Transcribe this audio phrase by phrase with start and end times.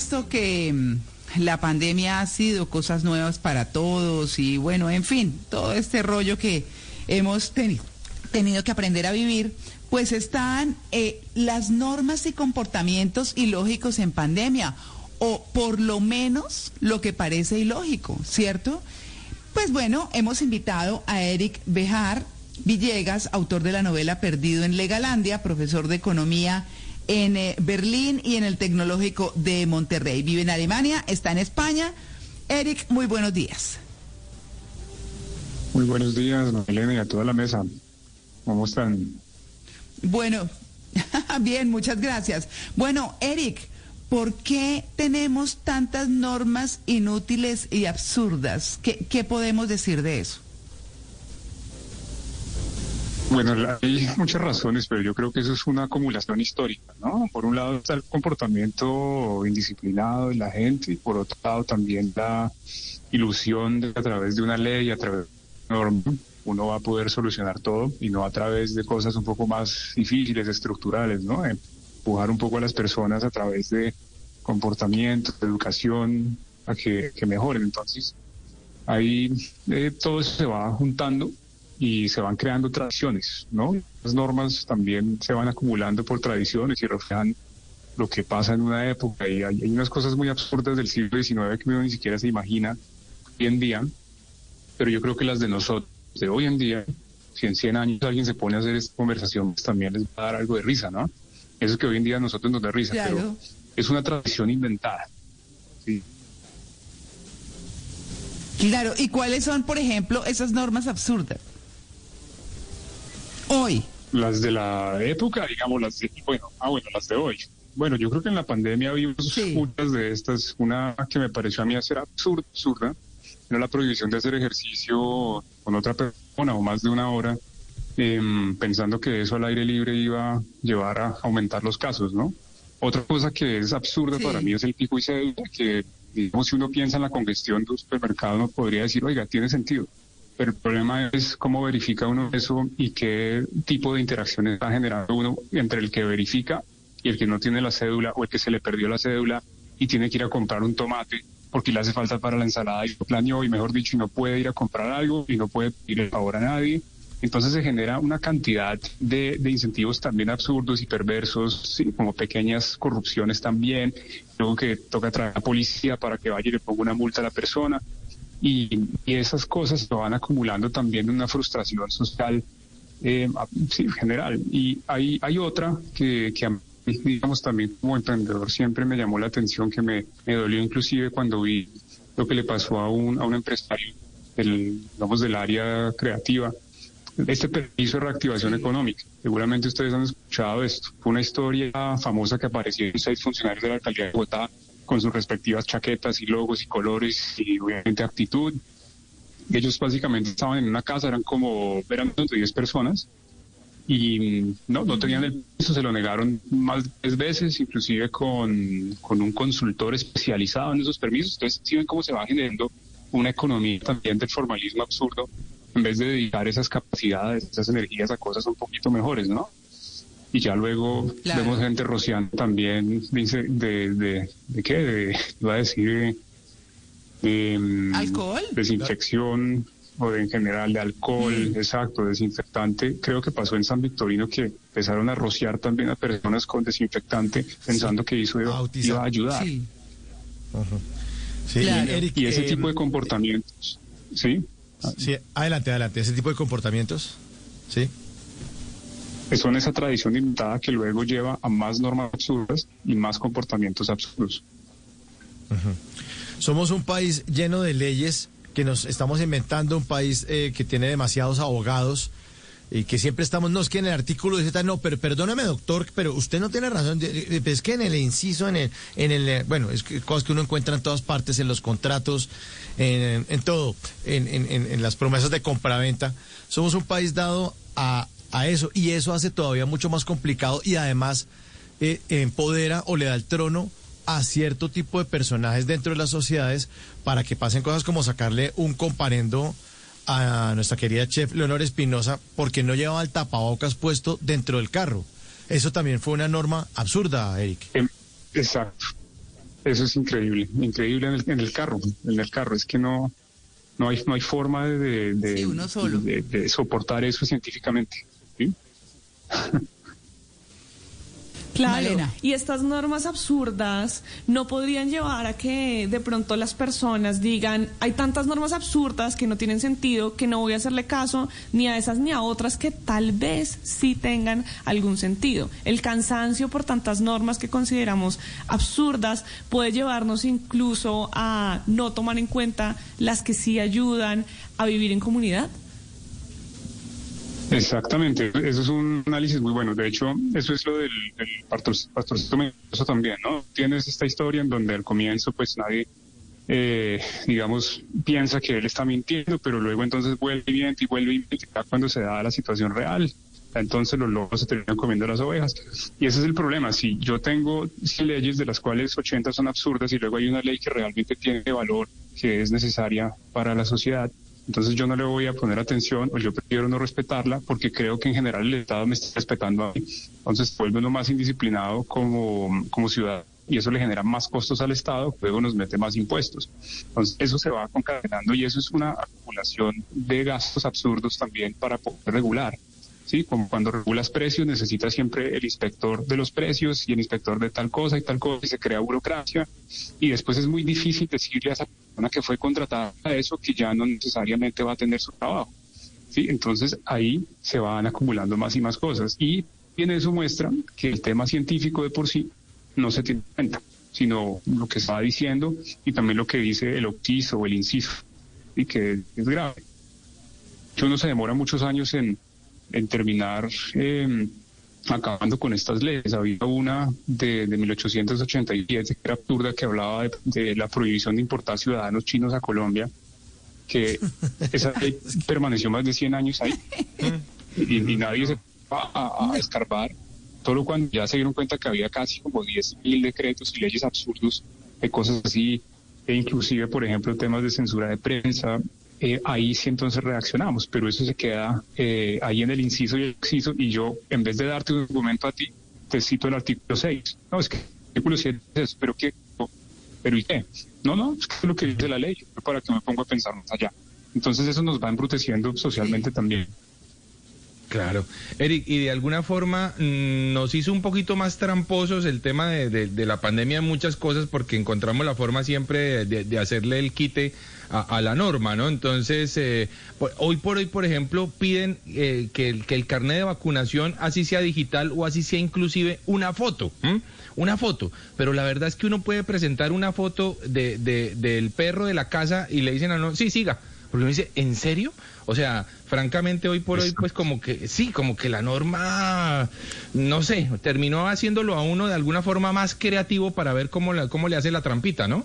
[0.00, 0.98] supuesto que mm,
[1.38, 6.36] la pandemia ha sido cosas nuevas para todos y bueno, en fin, todo este rollo
[6.36, 6.66] que
[7.08, 7.82] hemos tenido,
[8.30, 9.56] tenido que aprender a vivir,
[9.88, 14.74] pues están eh, las normas y comportamientos ilógicos en pandemia,
[15.18, 18.82] o por lo menos lo que parece ilógico, ¿cierto?
[19.54, 22.22] Pues bueno, hemos invitado a Eric Bejar
[22.66, 26.66] Villegas, autor de la novela Perdido en Legalandia, profesor de economía
[27.08, 30.22] en eh, Berlín y en el Tecnológico de Monterrey.
[30.22, 31.92] Vive en Alemania, está en España.
[32.48, 33.78] Eric, muy buenos días.
[35.72, 37.64] Muy buenos días, Elena, y a toda la mesa.
[38.44, 39.14] ¿Cómo están?
[40.02, 40.48] Bueno,
[41.40, 42.48] bien, muchas gracias.
[42.76, 43.60] Bueno, Eric,
[44.08, 48.78] ¿por qué tenemos tantas normas inútiles y absurdas?
[48.82, 50.40] ¿Qué, qué podemos decir de eso?
[53.28, 57.28] Bueno, hay muchas razones, pero yo creo que eso es una acumulación histórica, ¿no?
[57.32, 62.12] Por un lado está el comportamiento indisciplinado de la gente y por otro lado también
[62.14, 62.52] la
[63.10, 66.02] ilusión de a través de una ley, a través de una norma,
[66.44, 69.92] uno va a poder solucionar todo y no a través de cosas un poco más
[69.96, 71.44] difíciles, estructurales, ¿no?
[71.44, 73.92] Empujar un poco a las personas a través de
[74.42, 77.64] comportamiento, de educación, a que, mejoren.
[77.64, 78.14] Entonces,
[78.86, 79.32] ahí
[79.68, 81.30] eh, todo se va juntando
[81.78, 83.76] y se van creando tradiciones, ¿no?
[84.02, 87.34] Las normas también se van acumulando por tradiciones y reflejan
[87.96, 91.58] lo que pasa en una época y hay, unas cosas muy absurdas del siglo XIX
[91.58, 92.76] que uno ni siquiera se imagina
[93.38, 93.86] hoy en día,
[94.76, 96.84] pero yo creo que las de nosotros, de hoy en día,
[97.34, 100.08] si en 100 años alguien se pone a hacer esta conversación, pues también les va
[100.16, 101.10] a dar algo de risa, ¿no?
[101.60, 103.36] Eso es que hoy en día a nosotros nos da risa, pero
[103.76, 105.08] es una tradición inventada.
[105.84, 106.02] Sí.
[108.58, 111.38] Claro, ¿y cuáles son, por ejemplo, esas normas absurdas?
[113.48, 113.82] Hoy.
[114.12, 117.38] Las de la época, digamos, las de, bueno, ah, bueno, las de hoy.
[117.74, 120.54] Bueno, yo creo que en la pandemia vimos muchas de estas.
[120.58, 122.94] Una que me pareció a mí hacer absurda, absurda
[123.50, 127.36] era la prohibición de hacer ejercicio con otra persona o más de una hora,
[127.96, 132.32] em, pensando que eso al aire libre iba a llevar a aumentar los casos, ¿no?
[132.80, 135.84] Otra cosa que es absurda para mí es el pico y cédula, que
[136.14, 139.48] digamos si uno piensa en la congestión de un supermercado, uno podría decir, oiga, tiene
[139.48, 139.86] sentido
[140.36, 145.14] pero el problema es cómo verifica uno eso y qué tipo de interacciones está generando
[145.14, 146.62] uno entre el que verifica
[147.02, 149.42] y el que no tiene la cédula o el que se le perdió la cédula
[149.78, 152.84] y tiene que ir a comprar un tomate porque le hace falta para la ensalada
[152.84, 155.48] y lo planeó y mejor dicho y no puede ir a comprar algo y no
[155.48, 156.82] puede pedir el favor a nadie.
[157.22, 163.94] Entonces se genera una cantidad de, incentivos también absurdos y perversos, como pequeñas corrupciones también,
[164.38, 167.22] luego que toca traer a la policía para que vaya y le ponga una multa
[167.22, 167.80] a la persona.
[168.40, 172.42] Y, esas cosas se van acumulando también una frustración social
[173.02, 173.28] eh,
[173.78, 174.40] en general.
[174.50, 179.18] Y hay, hay otra que, que a mí, digamos, también como emprendedor siempre me llamó
[179.18, 181.68] la atención, que me, me dolió inclusive cuando vi
[182.16, 183.94] lo que le pasó a un, a un empresario
[184.36, 186.52] del, digamos, del área creativa.
[187.26, 189.02] Este permiso de reactivación económica.
[189.22, 190.90] Seguramente ustedes han escuchado esto.
[191.00, 194.50] Fue una historia famosa que apareció en seis funcionarios de la alcaldía de Bogotá
[194.86, 198.54] con sus respectivas chaquetas y logos y colores y obviamente actitud.
[199.52, 203.08] Ellos básicamente estaban en una casa, eran como, eran 10 personas
[203.88, 208.96] y no, no tenían el piso, se lo negaron más de 10 veces, inclusive con,
[209.00, 211.34] con un consultor especializado en esos permisos.
[211.34, 212.70] Entonces, si ven cómo se va generando
[213.12, 215.28] una economía también del formalismo absurdo,
[215.74, 219.50] en vez de dedicar esas capacidades, esas energías a cosas un poquito mejores, ¿no?
[220.36, 225.56] Y ya luego vemos gente rociando también dice de, de, de qué de, iba a
[225.56, 226.14] decir
[227.22, 229.64] de, mm, alcohol desinfección
[229.98, 231.56] o de, en general de alcohol mm.
[231.56, 233.00] exacto desinfectante.
[233.00, 237.46] Creo que pasó en San Victorino que empezaron a rociar también a personas con desinfectante
[237.64, 239.42] pensando que eso iba, a ayudar.
[239.42, 239.62] Sí.
[242.14, 243.80] y, ese tipo de em, comportamientos
[244.14, 244.44] sí
[244.98, 246.00] sí adelante adelante.
[246.00, 247.16] Ese tipo de comportamientos
[247.70, 247.88] sí
[249.34, 254.42] son esa tradición inventada que luego lleva a más normas absurdas y más comportamientos absurdos.
[256.38, 260.88] Somos un país lleno de leyes que nos estamos inventando, un país eh, que tiene
[260.88, 262.10] demasiados abogados
[262.70, 265.86] y que siempre estamos, no es que en el artículo dice no, pero perdóname doctor,
[265.94, 269.70] pero usted no tiene razón, es que en el inciso, en el, en el bueno,
[269.70, 272.28] es que cosas que uno encuentra en todas partes, en los contratos,
[272.76, 276.12] en, en todo, en, en, en las promesas de compraventa,
[276.48, 280.76] somos un país dado a a eso y eso hace todavía mucho más complicado y
[280.76, 281.26] además
[281.80, 283.70] eh, empodera o le da el trono
[284.04, 286.68] a cierto tipo de personajes dentro de las sociedades
[287.02, 289.54] para que pasen cosas como sacarle un comparendo
[290.06, 295.04] a nuestra querida chef Leonor Espinosa porque no llevaba el tapabocas puesto dentro del carro.
[295.48, 297.60] Eso también fue una norma absurda, Eric.
[297.74, 297.88] Em,
[298.34, 298.86] exacto.
[299.64, 302.54] Eso es increíble, increíble en el, en el carro, en el carro.
[302.54, 303.10] Es que no,
[303.78, 308.06] no hay, no hay forma de, de, de soportar eso científicamente.
[311.56, 311.88] Claro,
[312.20, 317.92] y estas normas absurdas no podrían llevar a que de pronto las personas digan, hay
[317.92, 321.78] tantas normas absurdas que no tienen sentido, que no voy a hacerle caso ni a
[321.78, 325.48] esas ni a otras que tal vez sí tengan algún sentido.
[325.64, 328.18] El cansancio por tantas normas que consideramos
[328.48, 334.26] absurdas puede llevarnos incluso a no tomar en cuenta las que sí ayudan
[334.58, 335.48] a vivir en comunidad.
[337.50, 339.74] Exactamente, eso es un análisis muy bueno.
[339.74, 340.90] De hecho, eso es lo del,
[341.48, 342.38] pastor, pastorcito
[342.72, 343.44] eso también, ¿no?
[343.52, 345.86] Tienes esta historia en donde al comienzo, pues nadie,
[346.48, 351.14] eh, digamos, piensa que él está mintiendo, pero luego entonces vuelve y miente y vuelve
[351.14, 353.12] y miente cuando se da la situación real.
[353.54, 355.54] Entonces los lobos se terminan comiendo las ovejas.
[355.98, 356.72] Y ese es el problema.
[356.72, 360.42] Si yo tengo 100 leyes de las cuales 80 son absurdas y luego hay una
[360.42, 361.88] ley que realmente tiene valor,
[362.20, 364.10] que es necesaria para la sociedad,
[364.46, 367.98] entonces yo no le voy a poner atención o yo prefiero no respetarla porque creo
[367.98, 369.82] que en general el Estado me está respetando a mí.
[370.18, 374.72] Entonces vuelve uno más indisciplinado como, como ciudadano y eso le genera más costos al
[374.72, 376.50] Estado, luego nos mete más impuestos.
[376.88, 381.78] Entonces eso se va concadenando y eso es una acumulación de gastos absurdos también para
[381.78, 382.54] poder regular.
[383.06, 383.24] ¿Sí?
[383.24, 387.50] Como cuando regulas precios, necesitas siempre el inspector de los precios y el inspector de
[387.50, 389.48] tal cosa y tal cosa y se crea burocracia
[390.00, 393.54] y después es muy difícil decirle a esa persona que fue contratada a eso que
[393.54, 395.50] ya no necesariamente va a tener su trabajo.
[396.10, 396.26] ¿sí?
[396.28, 399.44] Entonces ahí se van acumulando más y más cosas y
[399.76, 402.30] en eso muestra que el tema científico de por sí
[402.74, 403.62] no se tiene en cuenta,
[403.92, 405.54] sino lo que está diciendo
[405.84, 407.92] y también lo que dice el octizo o el inciso
[408.54, 409.62] y que es grave.
[410.82, 412.18] Uno se demora muchos años en,
[412.72, 414.28] en terminar em,
[414.88, 416.14] acabando con estas leyes.
[416.14, 421.58] Había una de, de 1887 que era absurda que hablaba de, la prohibición de importar
[421.58, 422.88] ciudadanos chinos a Colombia,
[423.66, 423.98] que
[424.52, 426.54] esa ley permaneció más de 100 años ahí
[427.56, 428.34] y, nadie se
[428.70, 429.92] va a, a, escarbar.
[430.44, 434.44] Solo cuando ya se dieron cuenta que había casi como 10.000 decretos y leyes absurdos
[434.80, 435.60] de cosas así,
[436.06, 438.60] e inclusive, por ejemplo, temas de censura de prensa,
[438.98, 443.02] eh, ahí sí entonces reaccionamos, pero eso se queda eh, ahí en el inciso y
[443.02, 445.52] el inciso y yo, en vez de darte un argumento a ti,
[445.88, 447.18] te cito el artículo 6.
[447.30, 449.12] No, es que el artículo 7 es pero ¿qué?
[450.02, 450.44] ¿Pero y qué?
[450.84, 453.06] No, no, es que es lo que dice la ley, para que me ponga a
[453.06, 453.72] pensar más allá.
[454.14, 456.46] Entonces eso nos va embruteciendo socialmente también.
[457.76, 458.04] Claro.
[458.38, 463.06] Eric, y de alguna forma mm, nos hizo un poquito más tramposos el tema de,
[463.06, 467.34] la pandemia en muchas cosas porque encontramos la forma siempre de, hacerle el quite
[467.68, 468.68] a, la norma, ¿no?
[468.68, 469.68] Entonces, eh,
[470.18, 474.24] hoy por hoy, por ejemplo, piden eh, que, el, que el carnet de vacunación, así
[474.24, 476.70] sea digital o así sea inclusive una foto,
[477.34, 477.90] una foto.
[478.16, 482.08] Pero la verdad es que uno puede presentar una foto de, del perro de la
[482.08, 483.58] casa y le dicen a no, sí, siga.
[483.90, 484.92] Porque uno dice, ¿en serio?
[485.26, 489.48] O sea, francamente hoy por hoy, pues como que sí, como que la norma,
[489.94, 494.08] no sé, terminó haciéndolo a uno de alguna forma más creativo para ver cómo, la,
[494.08, 495.24] cómo le hace la trampita, ¿no?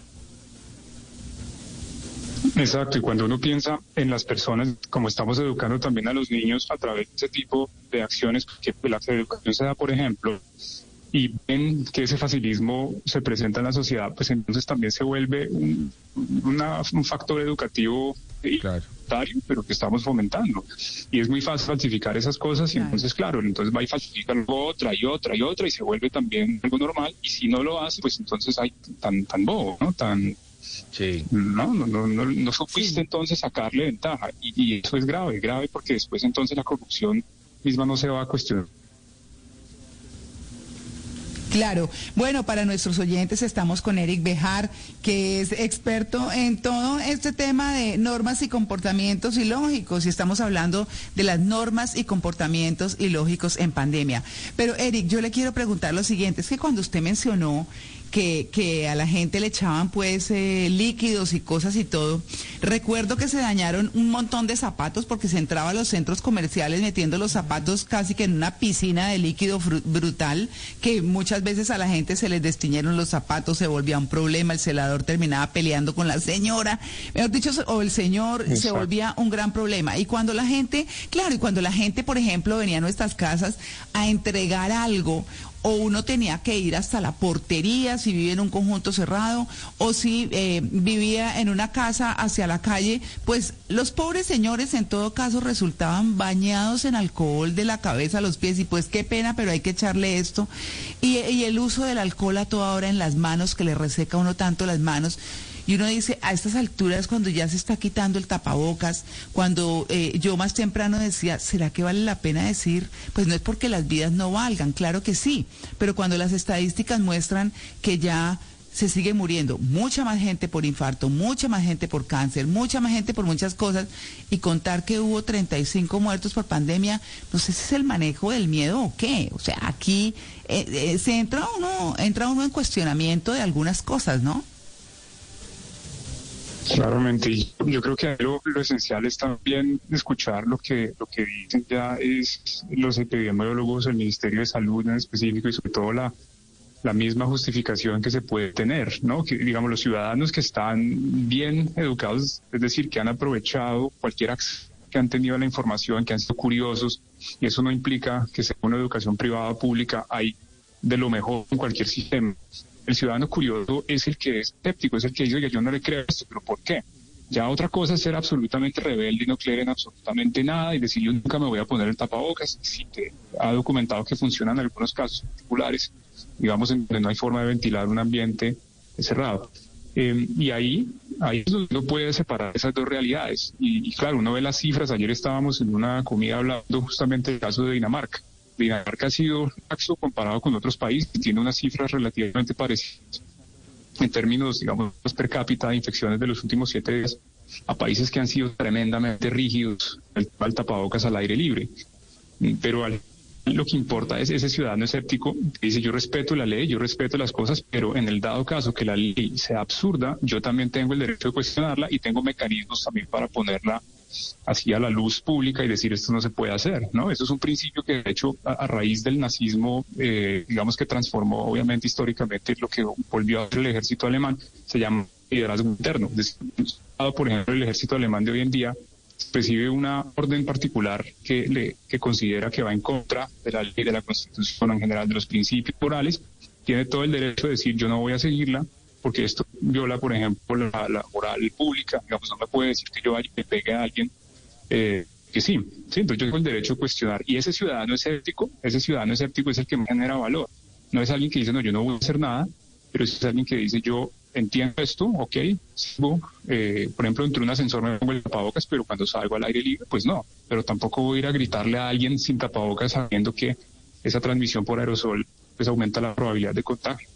[2.55, 6.67] Exacto, y cuando uno piensa en las personas, como estamos educando también a los niños
[6.69, 10.39] a través de ese tipo de acciones, que la educación se da, por ejemplo,
[11.11, 15.47] y ven que ese facilismo se presenta en la sociedad, pues entonces también se vuelve
[15.49, 18.15] un, un factor educativo
[18.59, 18.83] claro.
[19.47, 20.63] pero que estamos fomentando.
[21.11, 24.93] Y es muy fácil falsificar esas cosas y entonces, claro, entonces va y falsifica otra
[24.93, 28.01] y otra y otra y se vuelve también algo normal y si no lo hace,
[28.01, 29.93] pues entonces hay tan, tan bobo, ¿no?
[29.93, 30.35] Tan...
[30.91, 31.25] Sí.
[31.31, 35.69] No, no, no, no, no supiste entonces sacarle ventaja y, y eso es grave, grave
[35.71, 37.23] porque después entonces la corrupción
[37.63, 38.65] misma no se va a cuestionar
[41.51, 41.89] Claro.
[42.15, 47.73] Bueno, para nuestros oyentes estamos con Eric Bejar, que es experto en todo este tema
[47.73, 50.05] de normas y comportamientos ilógicos.
[50.05, 54.23] Y estamos hablando de las normas y comportamientos ilógicos en pandemia.
[54.55, 56.39] Pero Eric, yo le quiero preguntar lo siguiente.
[56.39, 57.67] Es que cuando usted mencionó
[58.11, 62.21] que, que a la gente le echaban pues eh, líquidos y cosas y todo.
[62.61, 66.81] Recuerdo que se dañaron un montón de zapatos porque se entraba a los centros comerciales
[66.81, 70.49] metiendo los zapatos casi que en una piscina de líquido brutal,
[70.81, 74.53] que muchas veces a la gente se les destiñeron los zapatos, se volvía un problema,
[74.53, 76.79] el celador terminaba peleando con la señora,
[77.13, 79.97] mejor dicho, o el señor se volvía un gran problema.
[79.97, 83.55] Y cuando la gente, claro, y cuando la gente, por ejemplo, venía a nuestras casas
[83.93, 85.25] a entregar algo,
[85.63, 89.93] o uno tenía que ir hasta la portería si vivía en un conjunto cerrado, o
[89.93, 95.13] si eh, vivía en una casa hacia la calle, pues los pobres señores en todo
[95.13, 99.35] caso resultaban bañados en alcohol de la cabeza a los pies y pues qué pena,
[99.35, 100.47] pero hay que echarle esto.
[101.01, 104.17] Y, y el uso del alcohol a toda hora en las manos, que le reseca
[104.17, 105.19] uno tanto las manos.
[105.71, 110.19] Y uno dice, a estas alturas, cuando ya se está quitando el tapabocas, cuando eh,
[110.19, 112.89] yo más temprano decía, ¿será que vale la pena decir?
[113.13, 115.45] Pues no es porque las vidas no valgan, claro que sí,
[115.77, 118.37] pero cuando las estadísticas muestran que ya
[118.73, 122.91] se sigue muriendo mucha más gente por infarto, mucha más gente por cáncer, mucha más
[122.91, 123.87] gente por muchas cosas,
[124.29, 126.99] y contar que hubo 35 muertos por pandemia,
[127.31, 129.29] no sé si es el manejo del miedo o qué.
[129.31, 130.15] O sea, aquí
[130.49, 134.43] eh, eh, se entra uno, entra uno en cuestionamiento de algunas cosas, ¿no?
[136.67, 141.95] Claramente, yo creo que lo, esencial es también escuchar lo que lo que dicen ya
[141.99, 146.13] es los epidemiólogos, el Ministerio de Salud en específico y sobre todo la,
[146.83, 149.23] la misma justificación que se puede tener, ¿no?
[149.23, 154.71] Que digamos los ciudadanos que están bien educados, es decir, que han aprovechado cualquier acceso
[154.91, 157.01] que han tenido la información, que han sido curiosos,
[157.39, 160.35] y eso no implica que sea una educación privada o pública, hay
[160.81, 162.35] de lo mejor en cualquier sistema.
[162.85, 165.71] El ciudadano curioso es el que es escéptico, es el que dice, oye, yo no
[165.71, 166.83] le creo esto, pero ¿por qué?
[167.29, 171.03] Ya otra cosa es ser absolutamente rebelde y no creer en absolutamente nada y decir
[171.03, 172.59] yo nunca me voy a poner el tapabocas.
[172.61, 175.93] Si te ha documentado que funciona en algunos casos particulares,
[176.37, 178.57] digamos, en donde no hay forma de ventilar un ambiente
[178.99, 179.49] cerrado.
[179.95, 180.87] Eh, y ahí,
[181.19, 183.53] ahí uno puede separar esas dos realidades.
[183.59, 184.91] Y, claro, uno ve las cifras.
[184.91, 188.21] Ayer estábamos en una comida hablando justamente del caso de Dinamarca.
[188.57, 193.23] Dinamarca ha sido laxo comparado con otros países, tiene unas cifras relativamente parecidas
[193.99, 197.17] en términos, digamos, per cápita de infecciones de los últimos siete días
[197.67, 199.99] a países que han sido tremendamente rígidos
[200.39, 201.69] al, tapabocas al aire libre.
[202.61, 202.87] Pero
[203.45, 207.17] lo que importa es ese ciudadano escéptico que dice yo respeto la ley, yo respeto
[207.17, 210.93] las cosas, pero en el dado caso que la ley sea absurda, yo también tengo
[210.93, 213.81] el derecho de cuestionarla y tengo mecanismos también para ponerla
[214.45, 217.11] así a la luz pública y decir esto no se puede hacer, ¿no?
[217.11, 221.45] Eso es un principio que de hecho a, raíz del nazismo, eh, digamos que transformó
[221.45, 226.09] obviamente históricamente lo que volvió a ser el ejército alemán, se llama liderazgo interno.
[227.15, 228.75] Por ejemplo, el ejército alemán de hoy en día
[229.33, 233.83] recibe una orden particular que le que considera que va en contra de la ley
[233.83, 236.21] de la constitución en general de los principios morales
[236.65, 238.65] tiene todo el derecho de decir yo no voy a seguirla
[239.01, 242.01] porque esto viola, por ejemplo, la, moral pública.
[242.03, 244.11] Digamos, no me puede decir que yo vaya me pegue a alguien
[244.69, 245.57] eh, que sí,
[245.89, 247.23] sí, entonces yo tengo el derecho a cuestionar.
[247.25, 250.49] Y ese ciudadano escéptico, ese ciudadano escéptico es el que me genera valor.
[250.91, 252.47] No es alguien que dice, no, yo no voy a hacer nada,
[252.91, 255.35] pero es alguien que dice, yo entiendo esto, ok,
[256.47, 259.61] eh, por ejemplo, entre un ascensor me pongo el tapabocas, pero cuando salgo al aire
[259.61, 263.33] libre, pues no, pero tampoco voy a ir a gritarle a alguien sin tapabocas sabiendo
[263.33, 263.57] que
[264.03, 267.07] esa transmisión por aerosol pues aumenta la probabilidad de contagio.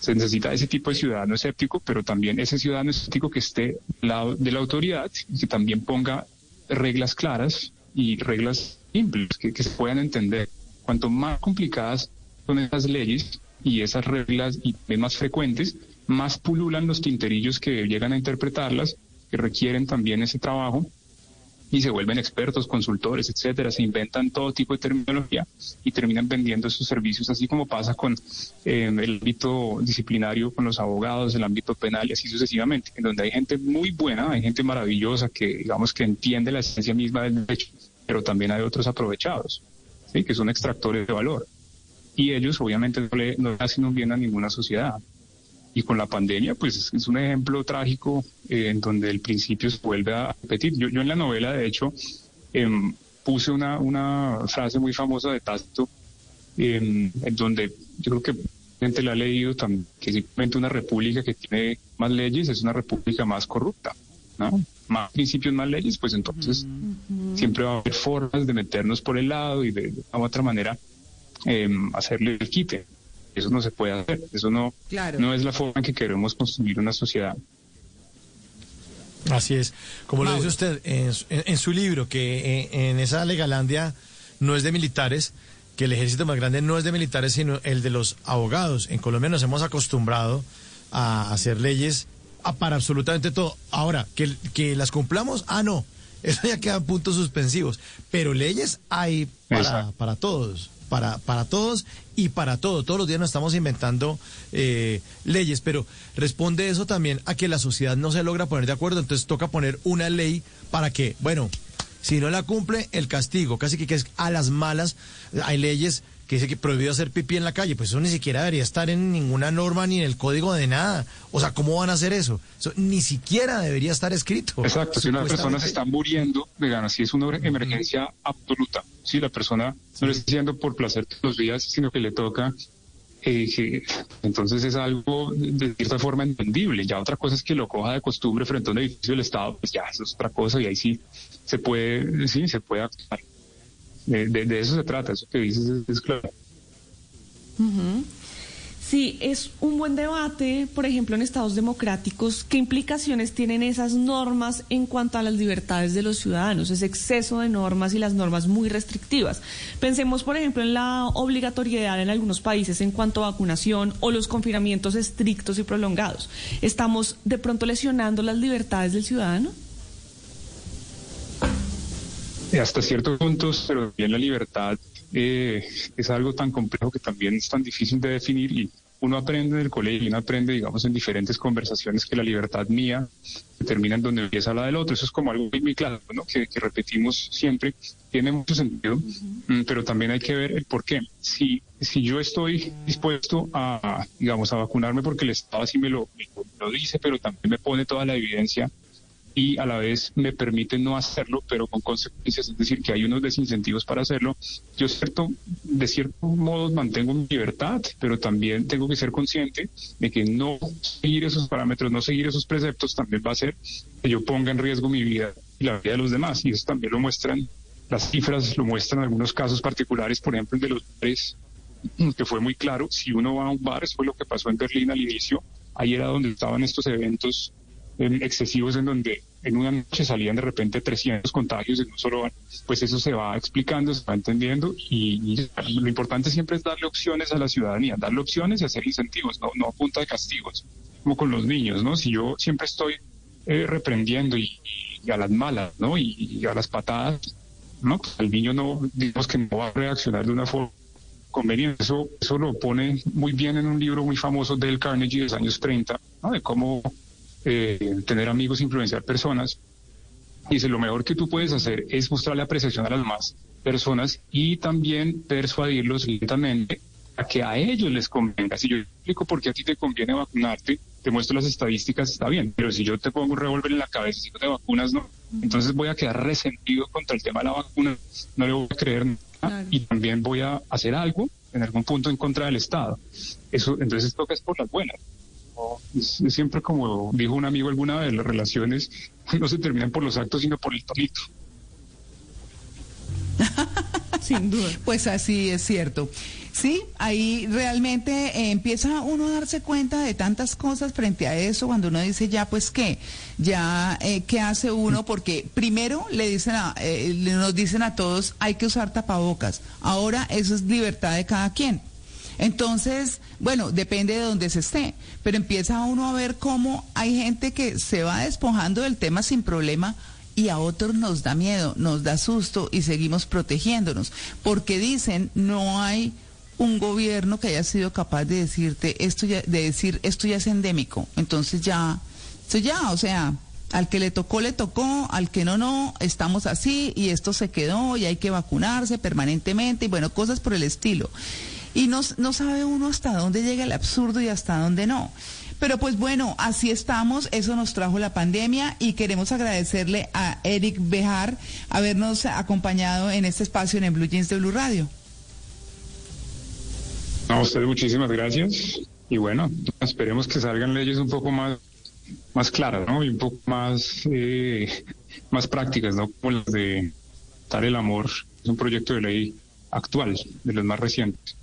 [0.00, 4.36] Se necesita ese tipo de ciudadano escéptico, pero también ese ciudadano escéptico que esté lado
[4.36, 6.26] de la autoridad y que también ponga
[6.68, 10.48] reglas claras y reglas simples que, se puedan entender.
[10.82, 12.10] Cuanto más complicadas
[12.46, 15.76] son esas leyes y esas reglas y más frecuentes,
[16.06, 18.96] más pululan los tinterillos que llegan a interpretarlas,
[19.30, 20.86] que requieren también ese trabajo
[21.70, 25.46] y se vuelven expertos, consultores, etcétera, se inventan todo tipo de terminología
[25.84, 28.14] y terminan vendiendo sus servicios, así como pasa con
[28.64, 33.24] eh, el ámbito disciplinario, con los abogados, el ámbito penal y así sucesivamente, en donde
[33.24, 37.46] hay gente muy buena, hay gente maravillosa que digamos que entiende la esencia misma del
[37.46, 37.68] derecho,
[38.06, 39.62] pero también hay otros aprovechados,
[40.12, 41.46] que son extractores de valor.
[42.16, 44.98] Y ellos obviamente no le, no le hacen un bien a ninguna sociedad
[45.74, 49.78] y con la pandemia, pues es un ejemplo trágico eh, en donde el principio se
[49.82, 50.72] vuelve a repetir.
[50.76, 51.92] Yo, yo en la novela, de hecho,
[52.52, 52.94] em,
[53.24, 55.88] puse una, una frase muy famosa de Tácito,
[56.56, 58.42] em, en donde yo creo que
[58.80, 62.72] gente la ha leído también, que simplemente una república que tiene más leyes es una
[62.72, 63.94] república más corrupta,
[64.38, 64.62] ¿no?
[64.88, 66.66] Más principios, más leyes, pues entonces
[67.34, 70.78] siempre va a haber formas de meternos por el lado y de, de otra manera
[71.44, 72.86] em, hacerle el quite.
[73.38, 74.20] Eso no se puede hacer.
[74.32, 74.74] Eso no,
[75.18, 77.36] no es la forma en que queremos construir una sociedad.
[79.30, 79.74] Así es.
[80.06, 83.94] Como lo dice usted en, su libro, que en, en, esa Legalandia
[84.40, 85.32] no es de militares,
[85.76, 88.88] que el ejército más grande no es de militares, sino el de los abogados.
[88.90, 90.44] En Colombia nos hemos acostumbrado
[90.90, 92.06] a hacer leyes
[92.58, 93.56] para absolutamente todo.
[93.70, 95.84] Ahora, que, que las cumplamos, ah, no.
[96.22, 97.78] Eso ya quedan puntos suspensivos.
[98.10, 102.82] Pero leyes hay para, para todos para, para todos y para todo.
[102.82, 104.18] Todos los días nos estamos inventando
[104.52, 108.72] eh, leyes, pero responde eso también a que la sociedad no se logra poner de
[108.72, 111.50] acuerdo, entonces toca poner una ley para que, bueno,
[112.00, 114.96] si no la cumple, el castigo, casi que, que es a las malas,
[115.44, 117.74] hay leyes que dice que prohibido hacer pipí en la calle.
[117.74, 121.06] Pues eso ni siquiera debería estar en ninguna norma ni en el código de nada.
[121.32, 122.38] O sea, ¿cómo van a hacer eso?
[122.60, 124.62] Eso ni siquiera debería estar escrito.
[124.62, 128.84] Exacto, si una persona se está muriendo, vean, si es una emergencia absoluta.
[129.08, 132.12] Si la persona no lo está haciendo por placer todos los días, sino que le
[132.12, 132.52] toca
[133.22, 133.82] eh,
[134.22, 136.86] entonces es algo de cierta forma entendible.
[136.86, 139.56] Ya otra cosa es que lo coja de costumbre frente a un edificio del Estado,
[139.58, 141.00] pues ya eso es otra cosa y ahí sí
[141.44, 143.20] se puede, sí, se puede actuar.
[144.06, 146.30] De, eso se trata, eso que dices es, claro.
[148.88, 154.64] Sí, es un buen debate, por ejemplo, en estados democráticos, ¿qué implicaciones tienen esas normas
[154.70, 156.70] en cuanto a las libertades de los ciudadanos?
[156.70, 159.42] Ese exceso de normas y las normas muy restrictivas.
[159.78, 164.26] Pensemos, por ejemplo, en la obligatoriedad en algunos países en cuanto a vacunación o los
[164.26, 166.30] confinamientos estrictos y prolongados.
[166.62, 169.50] ¿Estamos de pronto lesionando las libertades del ciudadano?
[172.52, 174.78] Hasta ciertos puntos, pero bien la libertad
[175.12, 179.56] eh, es algo tan complejo que también es tan difícil de definir y uno aprende
[179.56, 183.06] en el colegio, uno aprende, digamos, en diferentes conversaciones que la libertad mía
[183.64, 184.94] termina en donde empieza la del otro.
[184.94, 186.24] Eso es como algo muy, claro, ¿no?
[186.24, 187.74] Que, repetimos siempre.
[188.10, 191.00] Tiene mucho sentido, mm, pero también hay que ver el por qué.
[191.20, 196.08] Si, si yo estoy dispuesto a, digamos, a vacunarme porque el Estado así me lo,
[196.16, 196.26] me
[196.58, 198.68] lo dice, pero también me pone toda la evidencia
[199.34, 203.04] y a la vez me permite no hacerlo, pero con consecuencias, es decir, que hay
[203.04, 204.36] unos desincentivos para hacerlo.
[204.76, 205.28] Yo cierto,
[205.62, 209.68] de cierto modo mantengo mi libertad, pero también tengo que ser consciente
[209.98, 213.56] de que no seguir esos parámetros, no seguir esos preceptos también va a hacer
[214.02, 216.44] que yo ponga en riesgo mi vida y la vida de los demás.
[216.44, 217.48] Y eso también lo muestran,
[217.90, 221.36] las cifras lo muestran algunos casos particulares, por ejemplo, el de los bares,
[222.16, 222.88] que fue muy claro.
[222.90, 225.42] Si uno va a un bar, eso fue lo que pasó en Berlín al inicio,
[225.74, 227.52] ahí era donde estaban estos eventos
[227.98, 232.30] excesivos en donde en una noche salían de repente 300 contagios en un solo
[232.66, 235.48] pues eso se va explicando, se va entendiendo y,
[235.80, 239.50] lo importante siempre es darle opciones a la ciudadanía, darle opciones y hacer incentivos, no,
[239.54, 240.64] no a punta de castigos,
[241.02, 241.96] como con los niños, ¿no?
[241.96, 242.94] Si yo siempre estoy
[243.46, 244.60] eh, reprendiendo y,
[245.10, 245.96] a las malas, ¿no?
[245.96, 247.34] Y, a las patadas,
[247.82, 247.98] ¿no?
[247.98, 250.70] Pues el niño no, digamos que no va a reaccionar de una forma
[251.30, 251.82] conveniente.
[251.82, 255.32] Eso, eso lo pone muy bien en un libro muy famoso del Carnegie de los
[255.32, 256.30] años 30, ¿no?
[256.32, 256.82] De cómo
[257.50, 259.58] eh, tener amigos, influenciar personas.
[260.50, 264.58] Dice, lo mejor que tú puedes hacer es mostrarle apreciación a las demás personas y
[264.58, 266.80] también persuadirlos lentamente
[267.16, 268.56] a que a ellos les convenga.
[268.56, 272.28] Si yo explico por qué a ti te conviene vacunarte, te muestro las estadísticas, está
[272.28, 274.92] bien, pero si yo te pongo un revólver en la cabeza y no te vacunas,
[274.92, 275.08] no.
[275.42, 277.96] Entonces voy a quedar resentido contra el tema de la vacuna,
[278.36, 279.06] no le voy a creer
[279.42, 282.98] nada y también voy a hacer algo en algún punto en contra del Estado.
[283.50, 284.96] Eso, entonces toca es por las buenas
[285.96, 288.90] es, siempre como dijo un amigo alguna vez, las relaciones
[289.40, 291.20] no se terminan por los actos, sino por el tonito.
[294.20, 294.68] Sin duda.
[294.84, 296.10] Pues así es cierto.
[296.52, 301.68] Sí, ahí realmente eh, empieza uno a darse cuenta de tantas cosas frente a eso
[301.68, 302.98] cuando uno dice ya pues qué,
[303.36, 308.34] ya eh, qué hace uno porque primero le dicen a, eh, nos dicen a todos
[308.40, 309.60] hay que usar tapabocas.
[309.80, 311.80] Ahora eso es libertad de cada quien.
[312.38, 317.52] Entonces, bueno, depende de dónde se esté, pero empieza uno a ver cómo hay gente
[317.52, 319.96] que se va despojando del tema sin problema
[320.36, 324.12] y a otros nos da miedo, nos da susto y seguimos protegiéndonos,
[324.44, 326.12] porque dicen no hay
[326.58, 330.46] un gobierno que haya sido capaz de decirte esto ya, de decir esto ya es
[330.46, 331.98] endémico, entonces ya,
[332.42, 333.34] esto ya, o sea,
[333.72, 337.50] al que le tocó, le tocó, al que no, no, estamos así y esto se
[337.50, 341.10] quedó y hay que vacunarse permanentemente y bueno, cosas por el estilo
[341.74, 345.10] y no, no sabe uno hasta dónde llega el absurdo y hasta dónde no.
[345.58, 350.76] Pero pues bueno, así estamos, eso nos trajo la pandemia y queremos agradecerle a Eric
[350.78, 351.36] Bejar
[351.68, 354.88] habernos acompañado en este espacio en el Blue Jeans de Blue Radio.
[357.28, 359.50] A usted muchísimas gracias y bueno,
[359.80, 361.58] esperemos que salgan leyes un poco más,
[362.34, 363.02] más claras, ¿no?
[363.02, 364.84] Y un poco más, eh,
[365.30, 366.10] más prácticas, ¿no?
[366.20, 366.92] Como las de
[367.50, 368.08] Dar el Amor,
[368.42, 369.34] es un proyecto de ley
[369.70, 371.37] actual, de los más recientes.